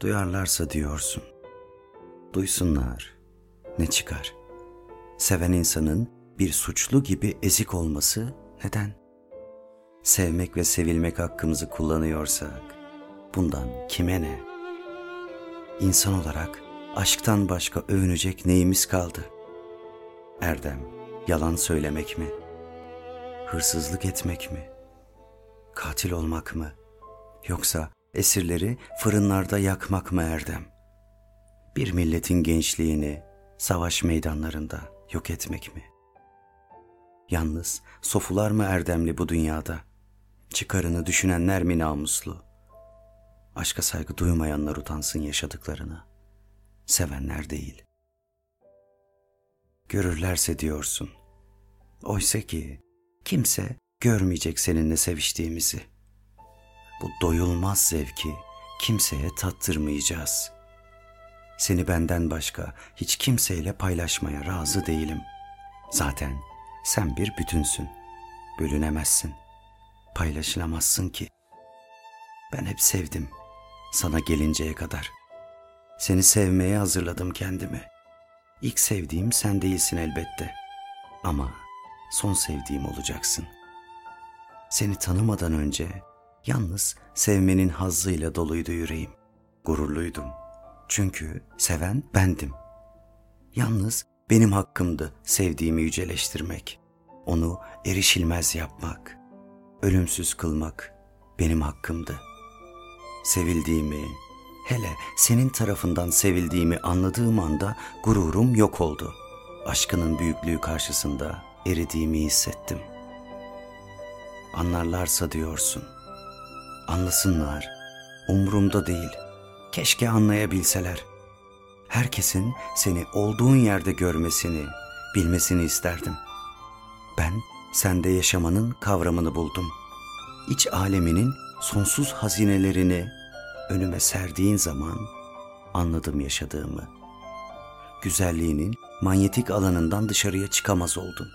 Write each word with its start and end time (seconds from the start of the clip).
Duyarlarsa 0.00 0.70
diyorsun. 0.70 1.22
Duysunlar. 2.32 3.14
Ne 3.78 3.86
çıkar? 3.86 4.34
Seven 5.18 5.52
insanın 5.52 6.08
bir 6.38 6.52
suçlu 6.52 7.02
gibi 7.02 7.38
ezik 7.42 7.74
olması 7.74 8.34
neden? 8.64 8.92
Sevmek 10.02 10.56
ve 10.56 10.64
sevilmek 10.64 11.18
hakkımızı 11.18 11.70
kullanıyorsak 11.70 12.62
bundan 13.34 13.68
kime 13.88 14.22
ne? 14.22 14.40
İnsan 15.80 16.20
olarak 16.20 16.62
aşktan 16.96 17.48
başka 17.48 17.80
övünecek 17.88 18.46
neyimiz 18.46 18.86
kaldı? 18.86 19.24
Erdem, 20.40 20.80
yalan 21.28 21.56
söylemek 21.56 22.18
mi? 22.18 22.26
Hırsızlık 23.46 24.04
etmek 24.04 24.52
mi? 24.52 24.70
Katil 25.74 26.12
olmak 26.12 26.54
mı? 26.54 26.72
Yoksa 27.48 27.90
esirleri 28.14 28.78
fırınlarda 29.00 29.58
yakmak 29.58 30.12
mı 30.12 30.22
Erdem? 30.22 30.64
Bir 31.76 31.92
milletin 31.92 32.42
gençliğini 32.42 33.22
savaş 33.58 34.02
meydanlarında 34.02 34.80
yok 35.12 35.30
etmek 35.30 35.74
mi? 35.76 35.82
Yalnız 37.30 37.82
sofular 38.02 38.50
mı 38.50 38.64
erdemli 38.64 39.18
bu 39.18 39.28
dünyada? 39.28 39.80
Çıkarını 40.50 41.06
düşünenler 41.06 41.62
mi 41.62 41.78
namuslu? 41.78 42.44
Aşka 43.56 43.82
saygı 43.82 44.16
duymayanlar 44.16 44.76
utansın 44.76 45.20
yaşadıklarını. 45.20 46.04
Sevenler 46.86 47.50
değil. 47.50 47.84
Görürlerse 49.88 50.58
diyorsun. 50.58 51.10
Oysa 52.02 52.40
ki 52.40 52.80
kimse 53.24 53.76
görmeyecek 54.00 54.60
seninle 54.60 54.96
seviştiğimizi. 54.96 55.80
Bu 57.00 57.10
doyulmaz 57.22 57.78
zevki 57.78 58.34
kimseye 58.80 59.34
tattırmayacağız. 59.38 60.52
Seni 61.58 61.88
benden 61.88 62.30
başka 62.30 62.74
hiç 62.96 63.16
kimseyle 63.16 63.72
paylaşmaya 63.72 64.46
razı 64.46 64.86
değilim. 64.86 65.20
Zaten 65.90 66.40
sen 66.84 67.16
bir 67.16 67.36
bütünsün. 67.38 67.88
Bölünemezsin. 68.58 69.34
Paylaşılamazsın 70.14 71.08
ki. 71.08 71.28
Ben 72.52 72.66
hep 72.66 72.80
sevdim. 72.80 73.28
Sana 73.92 74.18
gelinceye 74.18 74.74
kadar. 74.74 75.10
Seni 75.98 76.22
sevmeye 76.22 76.78
hazırladım 76.78 77.30
kendimi. 77.32 77.82
İlk 78.62 78.78
sevdiğim 78.78 79.32
sen 79.32 79.62
değilsin 79.62 79.96
elbette. 79.96 80.54
Ama 81.24 81.54
son 82.12 82.32
sevdiğim 82.32 82.86
olacaksın. 82.86 83.46
Seni 84.70 84.96
tanımadan 84.96 85.52
önce 85.52 85.88
yalnız 86.46 86.96
sevmenin 87.14 87.68
hazzıyla 87.68 88.34
doluydu 88.34 88.72
yüreğim. 88.72 89.10
Gururluydum. 89.64 90.24
Çünkü 90.88 91.42
seven 91.58 92.02
bendim. 92.14 92.52
Yalnız 93.56 94.06
benim 94.30 94.52
hakkımdı 94.52 95.12
sevdiğimi 95.22 95.82
yüceleştirmek. 95.82 96.80
Onu 97.26 97.60
erişilmez 97.86 98.54
yapmak, 98.54 99.18
ölümsüz 99.82 100.34
kılmak 100.34 100.94
benim 101.38 101.62
hakkımdı. 101.62 102.20
Sevildiğimi, 103.24 104.04
hele 104.66 104.90
senin 105.16 105.48
tarafından 105.48 106.10
sevildiğimi 106.10 106.78
anladığım 106.78 107.38
anda 107.38 107.76
gururum 108.04 108.54
yok 108.54 108.80
oldu. 108.80 109.14
Aşkının 109.66 110.18
büyüklüğü 110.18 110.60
karşısında 110.60 111.42
eridiğimi 111.66 112.20
hissettim. 112.20 112.78
Anlarlarsa 114.54 115.32
diyorsun. 115.32 115.82
Anlasınlar. 116.90 117.68
Umurumda 118.28 118.86
değil. 118.86 119.10
Keşke 119.72 120.08
anlayabilseler. 120.08 121.04
Herkesin 121.88 122.54
seni 122.76 123.04
olduğun 123.14 123.56
yerde 123.56 123.92
görmesini, 123.92 124.66
bilmesini 125.14 125.64
isterdim. 125.64 126.12
Ben 127.18 127.32
sende 127.72 128.10
yaşamanın 128.10 128.70
kavramını 128.80 129.34
buldum. 129.34 129.66
İç 130.48 130.66
aleminin 130.72 131.34
sonsuz 131.60 132.12
hazinelerini 132.12 133.08
önüme 133.68 134.00
serdiğin 134.00 134.56
zaman 134.56 134.98
anladım 135.74 136.20
yaşadığımı. 136.20 136.88
Güzelliğinin 138.02 138.74
manyetik 139.02 139.50
alanından 139.50 140.08
dışarıya 140.08 140.50
çıkamaz 140.50 140.98
oldun. 140.98 141.28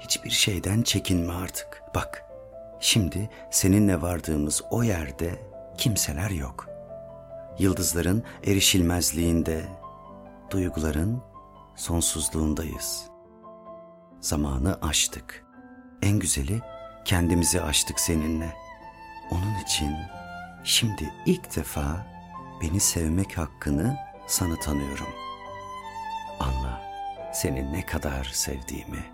Hiçbir 0.00 0.30
şeyden 0.30 0.82
çekinme 0.82 1.32
artık. 1.32 1.82
Bak, 1.94 2.24
şimdi 2.84 3.30
seninle 3.50 4.02
vardığımız 4.02 4.62
o 4.70 4.82
yerde 4.82 5.42
kimseler 5.78 6.30
yok. 6.30 6.68
Yıldızların 7.58 8.24
erişilmezliğinde, 8.46 9.64
duyguların 10.50 11.22
sonsuzluğundayız. 11.76 13.04
Zamanı 14.20 14.78
aştık. 14.82 15.44
En 16.02 16.18
güzeli 16.18 16.60
kendimizi 17.04 17.62
aştık 17.62 18.00
seninle. 18.00 18.54
Onun 19.30 19.54
için 19.62 19.94
şimdi 20.64 21.12
ilk 21.26 21.56
defa 21.56 22.06
beni 22.62 22.80
sevmek 22.80 23.38
hakkını 23.38 23.96
sana 24.26 24.56
tanıyorum. 24.56 25.08
Anla 26.40 26.82
seni 27.32 27.72
ne 27.72 27.86
kadar 27.86 28.24
sevdiğimi.'' 28.24 29.13